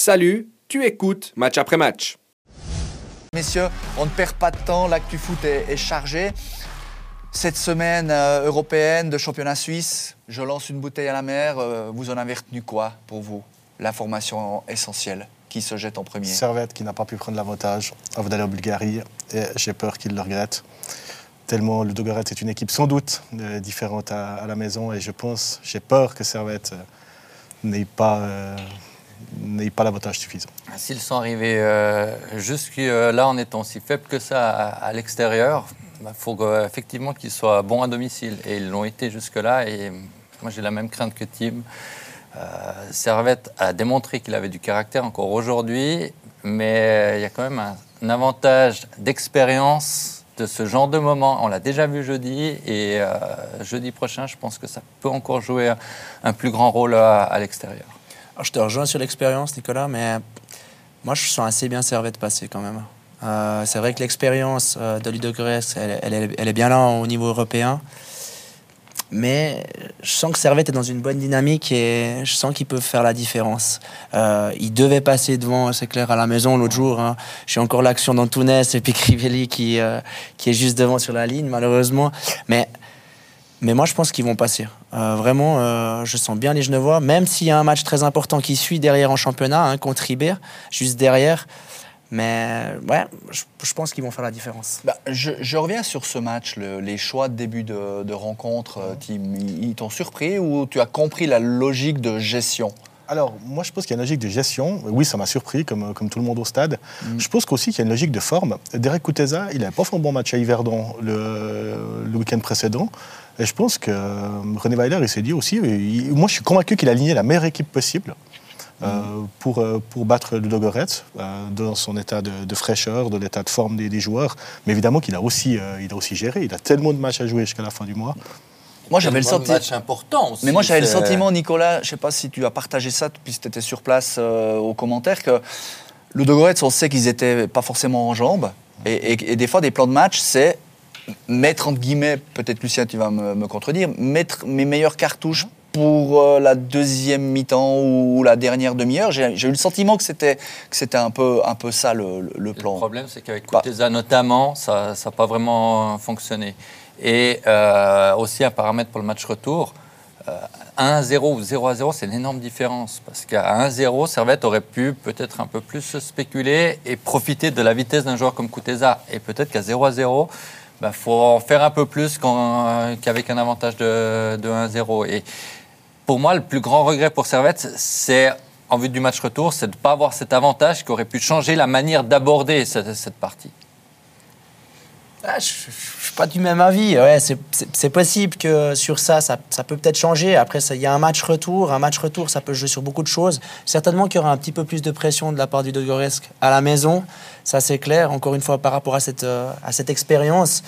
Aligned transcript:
Salut, 0.00 0.48
tu 0.68 0.84
écoutes 0.84 1.32
match 1.34 1.58
après 1.58 1.76
match. 1.76 2.18
Messieurs, 3.34 3.66
on 3.98 4.04
ne 4.04 4.10
perd 4.10 4.34
pas 4.34 4.52
de 4.52 4.56
temps, 4.58 4.86
l'actu 4.86 5.18
foot 5.18 5.44
est, 5.44 5.64
est 5.68 5.76
chargé. 5.76 6.30
Cette 7.32 7.56
semaine 7.56 8.08
euh, 8.08 8.46
européenne 8.46 9.10
de 9.10 9.18
championnat 9.18 9.56
suisse, 9.56 10.16
je 10.28 10.40
lance 10.40 10.68
une 10.68 10.78
bouteille 10.78 11.08
à 11.08 11.12
la 11.12 11.22
mer. 11.22 11.58
Euh, 11.58 11.90
vous 11.92 12.10
en 12.10 12.16
avez 12.16 12.34
retenu 12.34 12.62
quoi 12.62 12.92
pour 13.08 13.22
vous 13.22 13.42
L'information 13.80 14.62
essentielle 14.68 15.26
qui 15.48 15.60
se 15.60 15.76
jette 15.76 15.98
en 15.98 16.04
premier 16.04 16.26
Servette 16.26 16.72
qui 16.74 16.84
n'a 16.84 16.92
pas 16.92 17.04
pu 17.04 17.16
prendre 17.16 17.36
l'avantage 17.36 17.92
avant 18.14 18.28
d'aller 18.28 18.44
en 18.44 18.48
Bulgarie. 18.48 19.00
Et 19.34 19.42
j'ai 19.56 19.72
peur 19.72 19.98
qu'il 19.98 20.14
le 20.14 20.20
regrette. 20.20 20.62
Tellement 21.48 21.82
le 21.82 21.92
Dogoret 21.92 22.20
est 22.20 22.40
une 22.40 22.50
équipe 22.50 22.70
sans 22.70 22.86
doute 22.86 23.24
euh, 23.40 23.58
différente 23.58 24.12
à, 24.12 24.36
à 24.36 24.46
la 24.46 24.54
maison. 24.54 24.92
Et 24.92 25.00
je 25.00 25.10
pense, 25.10 25.58
j'ai 25.64 25.80
peur 25.80 26.14
que 26.14 26.22
Servette 26.22 26.70
euh, 26.72 26.82
n'ait 27.64 27.84
pas, 27.84 28.56
n'ait 29.40 29.70
pas 29.70 29.84
l'avantage 29.84 30.18
suffisant. 30.18 30.48
S'ils 30.76 31.00
sont 31.00 31.16
arrivés 31.16 31.58
euh, 31.58 32.14
jusque-là 32.38 33.26
en 33.26 33.36
étant 33.38 33.64
si 33.64 33.80
faibles 33.80 34.06
que 34.08 34.18
ça 34.18 34.50
à, 34.50 34.92
l'extérieur, 34.92 35.66
il 36.00 36.08
faut 36.14 36.34
que- 36.36 36.64
effectivement 36.64 37.14
qu'ils 37.14 37.30
soient 37.30 37.62
bons 37.62 37.82
à 37.82 37.88
domicile. 37.88 38.36
Et 38.46 38.56
ils 38.58 38.68
l'ont 38.68 38.84
été 38.84 39.10
jusque-là. 39.10 39.68
Et 39.68 39.90
moi, 40.42 40.50
j'ai 40.50 40.62
la 40.62 40.70
même 40.70 40.88
crainte 40.88 41.14
que 41.14 41.24
Tim. 41.24 41.62
Euh, 42.36 42.72
Servette 42.90 43.52
a 43.58 43.72
démontré 43.72 44.20
qu'il 44.20 44.34
avait 44.34 44.48
du 44.48 44.60
caractère 44.60 45.04
encore 45.04 45.30
aujourd'hui, 45.30 46.12
mais 46.44 47.14
il 47.16 47.22
y 47.22 47.24
a 47.24 47.30
quand 47.30 47.42
même 47.42 47.58
un, 47.58 47.76
un 48.02 48.10
avantage 48.10 48.86
d'expérience 48.98 50.24
de 50.36 50.46
ce 50.46 50.66
genre 50.66 50.86
de 50.86 50.98
moment. 50.98 51.44
On 51.44 51.48
l'a 51.48 51.58
déjà 51.58 51.86
vu 51.86 52.04
jeudi, 52.04 52.56
et 52.64 53.00
euh, 53.00 53.14
jeudi 53.62 53.90
prochain, 53.90 54.26
je 54.26 54.36
pense 54.36 54.58
que 54.58 54.68
ça 54.68 54.82
peut 55.00 55.08
encore 55.08 55.40
jouer 55.40 55.74
un, 56.22 56.32
plus 56.32 56.50
grand 56.50 56.70
rôle 56.70 56.94
à 56.94 57.36
l'extérieur. 57.40 57.97
Alors, 58.38 58.44
je 58.46 58.52
te 58.52 58.58
rejoins 58.60 58.86
sur 58.86 59.00
l'expérience, 59.00 59.56
Nicolas, 59.56 59.88
mais 59.88 60.18
moi, 61.04 61.16
je 61.16 61.26
sens 61.28 61.44
assez 61.48 61.68
bien 61.68 61.82
Servette 61.82 62.18
passer 62.18 62.46
quand 62.46 62.60
même. 62.60 62.84
Euh, 63.24 63.64
c'est 63.66 63.80
vrai 63.80 63.92
que 63.94 63.98
l'expérience 63.98 64.78
euh, 64.80 65.00
de 65.00 65.10
Ludogorets, 65.10 65.58
elle, 65.74 66.30
elle 66.38 66.46
est- 66.48 66.52
bien 66.52 66.68
là 66.68 66.78
au 66.86 67.04
niveau 67.08 67.26
européen. 67.26 67.80
Mais 69.10 69.64
je 70.04 70.12
sens 70.12 70.30
que 70.30 70.38
Servette 70.38 70.68
est 70.68 70.72
dans 70.72 70.84
une 70.84 71.00
bonne 71.00 71.18
dynamique 71.18 71.72
et 71.72 72.20
je 72.22 72.32
sens 72.32 72.54
qu'ils 72.54 72.66
peuvent 72.66 72.80
faire 72.80 73.02
la 73.02 73.12
différence. 73.12 73.80
Euh, 74.14 74.52
ils 74.60 74.72
devaient 74.72 75.00
passer 75.00 75.36
devant, 75.36 75.72
c'est 75.72 75.88
clair, 75.88 76.08
à 76.12 76.14
la 76.14 76.28
maison 76.28 76.56
l'autre 76.56 76.76
jour. 76.76 77.00
hein. 77.00 77.16
J'ai 77.48 77.58
encore 77.58 77.82
l'action 77.82 78.14
d'Antunes 78.14 78.62
et 78.72 78.80
puis 78.80 78.92
Crivelli 79.02 79.48
qui, 79.48 79.80
qui 80.36 80.50
est 80.50 80.54
juste 80.54 80.78
devant 80.78 81.00
sur 81.00 81.12
la 81.12 81.26
ligne, 81.26 81.48
malheureusement. 81.48 82.12
Mais 82.46 82.68
mais 83.60 83.74
moi, 83.74 83.86
je 83.86 83.94
pense 83.94 84.12
qu'ils 84.12 84.24
vont 84.24 84.36
passer. 84.36 84.68
Euh, 84.94 85.16
vraiment, 85.16 85.58
euh, 85.58 86.04
je 86.04 86.16
sens 86.16 86.36
bien 86.38 86.52
les 86.54 86.62
Genevois, 86.62 87.00
même 87.00 87.26
s'il 87.26 87.46
y 87.46 87.50
a 87.50 87.58
un 87.58 87.64
match 87.64 87.82
très 87.84 88.02
important 88.02 88.40
qui 88.40 88.56
suit 88.56 88.80
derrière 88.80 89.10
en 89.10 89.16
championnat, 89.16 89.64
hein, 89.64 89.78
contre 89.78 90.10
Iber, 90.10 90.34
juste 90.70 90.98
derrière. 90.98 91.46
Mais 92.10 92.72
ouais, 92.88 93.04
je, 93.30 93.42
je 93.62 93.74
pense 93.74 93.92
qu'ils 93.92 94.02
vont 94.02 94.10
faire 94.10 94.24
la 94.24 94.30
différence. 94.30 94.80
Bah, 94.82 94.96
je, 95.06 95.32
je 95.40 95.56
reviens 95.58 95.82
sur 95.82 96.06
ce 96.06 96.18
match, 96.18 96.56
le- 96.56 96.80
les 96.80 96.96
choix 96.96 97.28
de 97.28 97.34
début 97.34 97.64
de, 97.64 98.02
de 98.02 98.14
rencontre, 98.14 98.78
euh, 98.78 98.94
Tim. 98.98 99.20
Ils, 99.60 99.74
t'ont 99.74 99.90
surpris 99.90 100.38
ou 100.38 100.66
tu 100.66 100.80
as 100.80 100.86
compris 100.86 101.26
la 101.26 101.38
logique 101.38 102.00
de 102.00 102.18
gestion? 102.18 102.72
Alors, 103.08 103.34
moi, 103.44 103.62
je 103.64 103.72
pense 103.72 103.84
qu'il 103.84 103.90
y 103.90 103.94
a 103.94 103.96
une 103.96 104.02
logique 104.02 104.20
de 104.20 104.28
gestion. 104.28 104.80
Oui, 104.84 105.04
ça 105.04 105.18
m'a 105.18 105.26
surpris, 105.26 105.64
comme, 105.66 105.92
comme 105.92 106.08
tout 106.08 106.18
le 106.18 106.24
monde 106.24 106.38
au 106.38 106.44
stade. 106.46 106.78
Je 107.18 107.28
pense 107.28 107.44
qu'aussi 107.44 107.70
qu'il 107.72 107.78
y 107.78 107.82
a 107.82 107.84
une 107.84 107.90
logique 107.90 108.12
de 108.12 108.20
forme. 108.20 108.56
Derek 108.72 109.02
Kouteza, 109.02 109.48
il 109.52 109.60
n'avait 109.60 109.72
pas 109.72 109.84
fait 109.84 109.96
un 109.96 109.98
bon 109.98 110.12
match 110.12 110.32
à 110.32 110.38
Yverdon 110.38 110.94
le, 111.02 111.74
le 112.06 112.18
week-end 112.18 112.38
précédent. 112.38 112.88
Et 113.38 113.46
je 113.46 113.54
pense 113.54 113.78
que 113.78 113.90
euh, 113.90 114.28
René 114.56 114.74
Weiler, 114.76 114.98
il 115.00 115.08
s'est 115.08 115.22
dit 115.22 115.32
aussi, 115.32 115.56
il- 115.56 116.12
moi, 116.12 116.26
je 116.28 116.34
suis 116.34 116.42
convaincu 116.42 116.76
qu'il 116.76 116.88
a 116.88 116.92
aligné 116.92 117.14
la 117.14 117.22
meilleure 117.22 117.44
équipe 117.44 117.70
possible. 117.70 118.14
euh, 118.80 119.00
pour, 119.40 119.58
euh, 119.58 119.82
pour 119.90 120.04
battre 120.04 120.36
le 120.36 120.46
Dogorets 120.46 120.86
euh, 121.18 121.48
dans 121.50 121.74
son 121.74 121.96
état 121.96 122.22
de, 122.22 122.30
de 122.44 122.54
fraîcheur, 122.54 123.10
de 123.10 123.18
l'état 123.18 123.42
de 123.42 123.48
forme 123.50 123.76
des, 123.76 123.88
des 123.88 123.98
joueurs. 123.98 124.36
Mais 124.66 124.72
évidemment 124.72 125.00
qu'il 125.00 125.16
a, 125.16 125.20
aussi, 125.20 125.58
euh, 125.58 125.82
il 125.82 125.92
a 125.92 125.96
aussi 125.96 126.14
géré. 126.14 126.44
Il 126.44 126.54
a 126.54 126.60
tellement 126.60 126.92
de 126.92 126.98
matchs 126.98 127.20
à 127.20 127.26
jouer 127.26 127.40
jusqu'à 127.44 127.64
la 127.64 127.70
fin 127.70 127.84
du 127.84 127.96
mois. 127.96 128.14
Moi, 128.88 129.00
j'avais 129.00 129.18
le 129.18 129.24
sentiment. 129.24 129.54
matchs 129.54 129.72
importants 129.72 130.32
aussi. 130.32 130.46
Mais 130.46 130.52
moi, 130.52 130.62
j'avais 130.62 130.80
le 130.80 130.86
sentiment, 130.86 131.32
Nicolas, 131.32 131.78
je 131.82 131.86
ne 131.86 131.90
sais 131.90 131.96
pas 131.96 132.12
si 132.12 132.30
tu 132.30 132.44
as 132.46 132.52
partagé 132.52 132.92
ça 132.92 133.08
puisque 133.10 133.42
tu 133.42 133.48
étais 133.48 133.60
sur 133.60 133.82
place 133.82 134.14
euh, 134.18 134.58
aux 134.58 134.74
commentaires, 134.74 135.24
que 135.24 135.40
le 136.12 136.24
Dogorets, 136.24 136.62
on 136.62 136.70
sait 136.70 136.88
qu'ils 136.88 137.06
n'étaient 137.06 137.48
pas 137.48 137.62
forcément 137.62 138.08
en 138.08 138.14
jambes. 138.14 138.52
Et, 138.86 138.92
et- 139.14 139.32
et 139.32 139.34
des 139.34 139.46
fois, 139.48 139.60
des 139.60 139.72
plans 139.72 139.88
de 139.88 139.92
match, 139.92 140.20
c'est 140.20 140.56
mettre, 141.28 141.68
entre 141.68 141.80
guillemets, 141.80 142.16
peut-être 142.34 142.62
Lucien, 142.62 142.86
tu 142.86 142.96
vas 142.96 143.10
me, 143.10 143.34
me 143.34 143.46
contredire, 143.46 143.88
mettre 143.98 144.44
mes 144.46 144.64
meilleures 144.64 144.96
cartouches 144.96 145.46
pour 145.72 146.20
euh, 146.22 146.40
la 146.40 146.54
deuxième 146.54 147.22
mi-temps 147.22 147.78
ou 147.80 148.22
la 148.24 148.36
dernière 148.36 148.74
demi-heure. 148.74 149.12
J'ai 149.12 149.32
eu 149.46 149.50
le 149.50 149.54
sentiment 149.56 149.96
que 149.96 150.02
c'était 150.02 150.36
que 150.36 150.76
c'était 150.76 150.96
un 150.98 151.10
peu, 151.10 151.40
un 151.44 151.54
peu 151.54 151.70
ça 151.70 151.94
le, 151.94 152.20
le- 152.22 152.30
le 152.36 152.44
Le 152.44 152.52
plan. 152.54 152.76
problème, 152.76 153.06
c'est 153.08 153.22
qu'avec 153.22 153.44
Bah. 153.52 153.60
Kuteza 153.62 153.90
notamment, 153.90 154.54
ça 154.54 154.94
n'a 155.04 155.10
pas 155.10 155.26
vraiment 155.26 155.98
fonctionné. 155.98 156.54
Et 157.00 157.40
euh, 157.46 158.14
aussi 158.16 158.42
un 158.44 158.50
paramètre 158.50 158.90
pour 158.90 159.00
le 159.00 159.06
match 159.06 159.24
retour. 159.24 159.74
euh, 160.26 160.32
1-0 160.78 161.18
ou 161.34 161.40
0-0, 161.40 161.92
c'est 161.92 162.06
une 162.06 162.12
énorme 162.12 162.38
différence. 162.38 163.00
Parce 163.04 163.24
qu'à 163.24 163.66
1-0, 163.68 164.06
Servette 164.06 164.44
aurait 164.44 164.60
pu 164.60 164.92
peut-être 164.94 165.40
un 165.40 165.46
peu 165.46 165.60
plus 165.60 165.98
spéculer 165.98 166.78
et 166.86 166.96
profiter 166.96 167.50
de 167.50 167.62
la 167.62 167.74
vitesse 167.74 168.04
d'un 168.04 168.16
joueur 168.16 168.32
comme 168.34 168.48
Kuteza. 168.48 169.00
Et 169.12 169.18
peut-être 169.20 169.50
qu'à 169.50 169.60
0-0, 169.60 170.28
il 170.30 170.67
bah, 170.80 170.92
faut 170.92 171.12
en 171.12 171.40
faire 171.40 171.62
un 171.62 171.70
peu 171.70 171.86
plus 171.86 172.18
qu'en- 172.18 172.96
qu'avec 173.00 173.28
un 173.30 173.38
avantage 173.38 173.76
de, 173.76 174.36
de 174.36 174.48
1-0. 174.48 175.06
Et 175.08 175.24
pour 176.06 176.18
moi, 176.20 176.34
le 176.34 176.40
plus 176.42 176.60
grand 176.60 176.84
regret 176.84 177.10
pour 177.10 177.26
Servette, 177.26 177.60
c'est 177.76 178.30
en 178.70 178.76
vue 178.78 178.88
du 178.88 179.00
match 179.00 179.18
retour, 179.20 179.52
c'est 179.52 179.66
de 179.66 179.72
ne 179.76 179.80
pas 179.80 179.92
avoir 179.92 180.12
cet 180.12 180.32
avantage 180.32 180.84
qui 180.84 180.90
aurait 180.92 181.04
pu 181.06 181.18
changer 181.18 181.56
la 181.56 181.66
manière 181.66 182.04
d'aborder 182.04 182.64
cette, 182.64 182.94
cette 182.94 183.14
partie. 183.14 183.50
Ah, 185.24 185.38
je 185.40 185.46
ne 185.66 185.72
suis 185.72 186.12
pas 186.14 186.26
du 186.26 186.38
même 186.38 186.60
avis. 186.60 186.96
Ouais, 186.96 187.18
c'est- 187.20 187.38
possible 187.90 188.36
que 188.36 188.74
sur 188.76 188.98
ça, 189.00 189.20
ça, 189.20 189.36
peut 189.64 189.76
peut-être 189.76 189.98
changer. 189.98 190.36
Après, 190.36 190.60
il 190.60 190.76
y 190.80 190.86
a 190.86 190.94
un 190.94 190.98
match 190.98 191.22
retour. 191.22 191.72
Un 191.72 191.78
match 191.80 191.98
retour, 191.98 192.30
ça 192.30 192.40
peut 192.40 192.54
jouer 192.54 192.68
sur 192.68 192.82
beaucoup 192.82 193.02
de 193.02 193.08
choses. 193.08 193.40
Certainement 193.66 194.06
qu'il 194.06 194.20
y 194.20 194.20
aura 194.20 194.30
un 194.30 194.36
petit 194.36 194.52
peu 194.52 194.64
plus 194.64 194.80
de 194.80 194.90
pression 194.92 195.32
de 195.32 195.38
la 195.38 195.48
part 195.48 195.64
du 195.64 195.72
Dogoresk 195.72 196.30
à 196.40 196.50
la 196.50 196.60
maison. 196.60 197.04
Ça, 197.42 197.60
c'est 197.60 197.78
clair. 197.78 198.12
Encore 198.12 198.34
une 198.36 198.40
fois, 198.40 198.58
par 198.58 198.70
rapport 198.72 198.94
à 198.94 199.00
cette, 199.00 199.24
euh, 199.24 199.50
à 199.64 199.72
cette 199.72 199.90
expérience. 199.90 200.62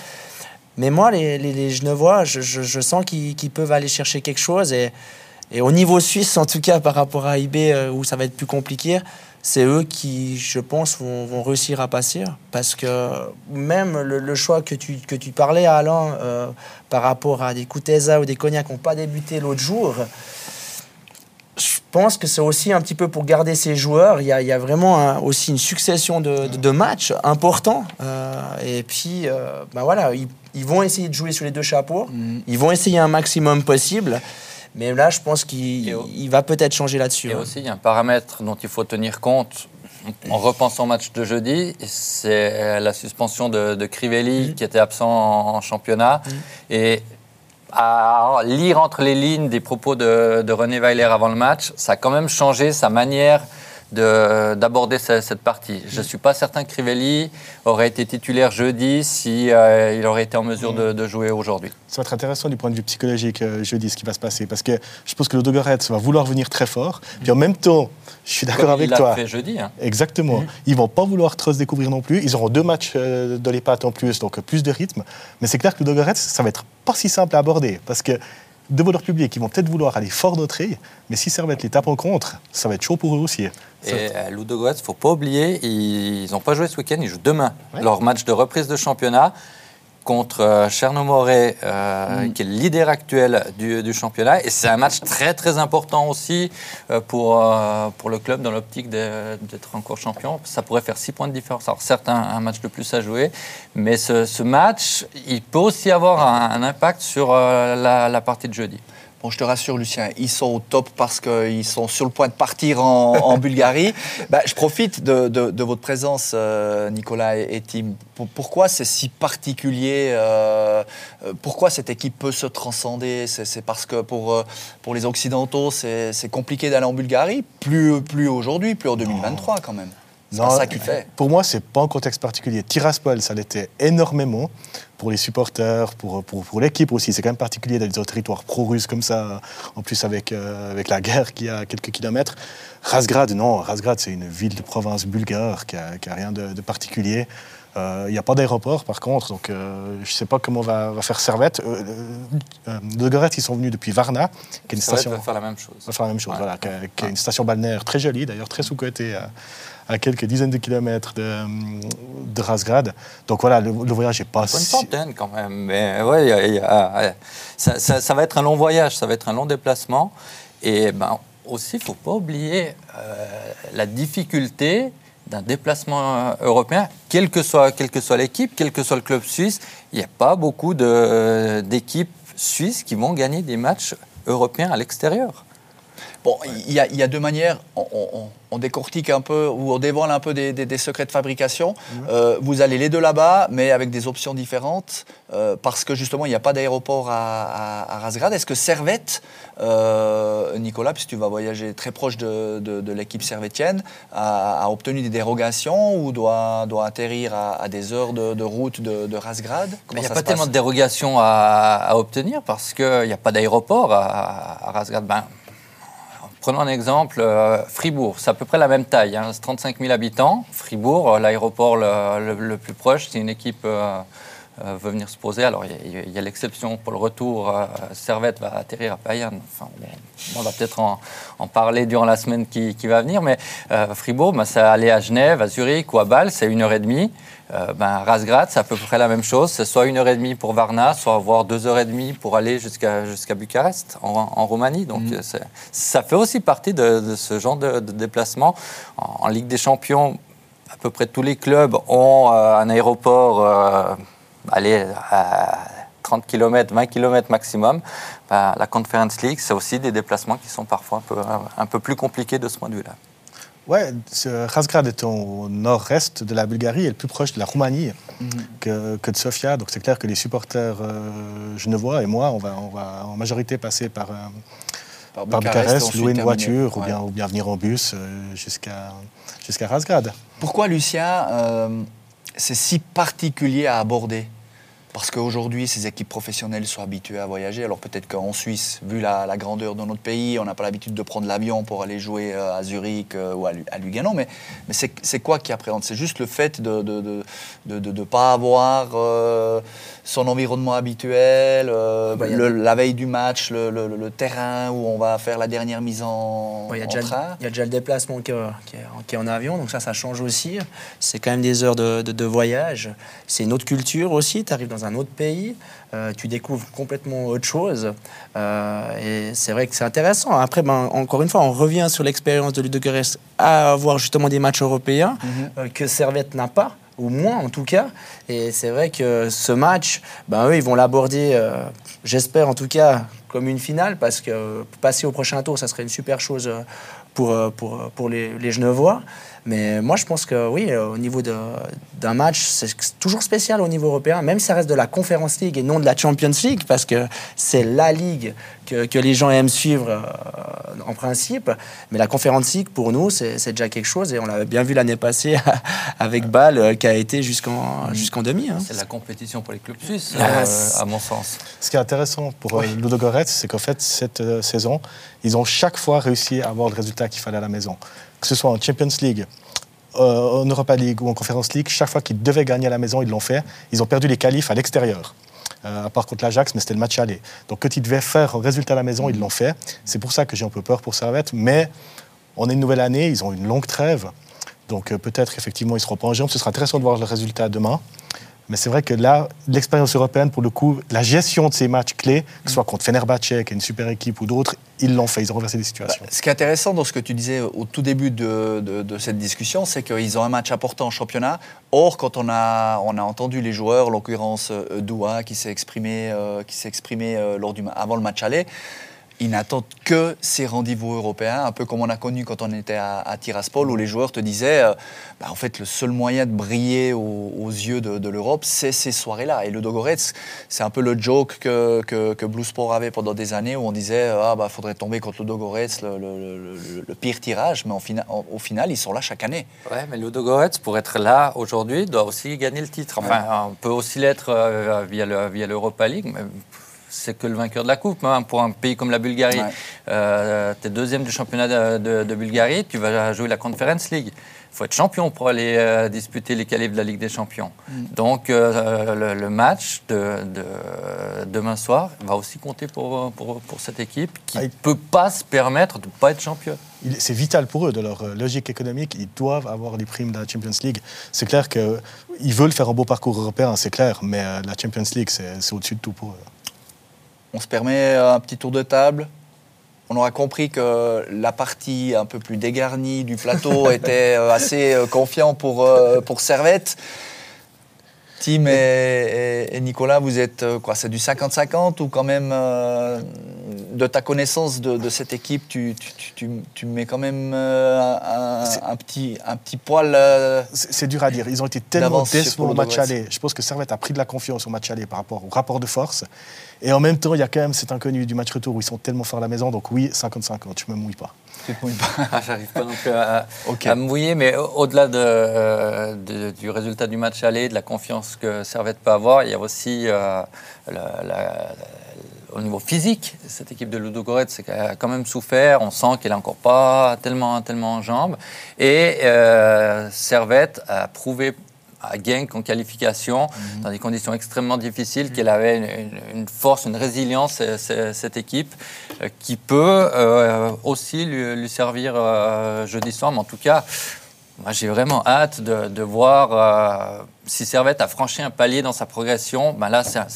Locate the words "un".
22.71-22.79, 24.99-25.19, 32.99-33.09, 37.73-37.77, 94.67-94.75, 102.09-102.23, 102.37-102.41, 106.27-106.57, 106.57-106.63, 131.81-131.87, 138.01-138.05, 168.37-168.41, 169.29-169.33, 189.09-189.21, 190.11-190.19, 216.59-216.67, 252.57-252.69, 260.99-261.01, 261.57-261.65, 314.85-314.95, 378.35-378.41, 380.45-380.49, 400.23-400.29, 411.45-411.51, 420.63-420.71, 438.43-438.51, 462.67-462.73, 467.95-468.19, 471.97-472.05, 488.63-488.75, 489.25-489.35, 538.23-538.31, 539.99-540.07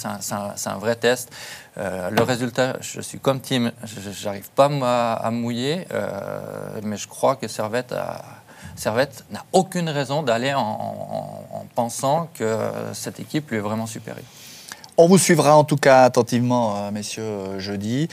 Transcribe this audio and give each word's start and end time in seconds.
un- 0.71 0.77
vrai 0.77 0.95
test. 0.95 1.29
Euh, 1.77 2.09
le 2.09 2.23
résultat, 2.23 2.77
je 2.81 3.01
suis 3.01 3.19
comme 3.19 3.39
Tim, 3.41 3.71
je 3.83 4.25
n'arrive 4.25 4.49
pas 4.55 4.69
à, 4.81 5.13
à 5.13 5.29
mouiller, 5.31 5.85
euh, 5.93 6.09
mais 6.83 6.97
je 6.97 7.07
crois 7.07 7.35
que 7.35 7.47
Servette 7.47 7.91
a- 7.91 8.23
Servette 8.75 9.23
n'a 9.31 9.43
aucune 9.53 9.89
raison 9.89 10.21
d'aller 10.23 10.53
en, 10.53 10.59
en- 10.61 11.57
en 11.57 11.65
pensant 11.75 12.27
que 12.33 12.57
cette 12.93 13.19
équipe 13.19 13.49
lui 13.51 13.57
est 13.57 13.61
vraiment 13.61 13.87
supérieure. 13.87 14.25
On 14.97 15.07
vous 15.07 15.17
suivra 15.17 15.57
en 15.57 15.65
tout 15.65 15.75
cas 15.75 16.03
attentivement, 16.03 16.75
euh, 16.77 16.91
messieurs, 16.91 17.23
euh, 17.23 17.59
jeudi. 17.59 18.03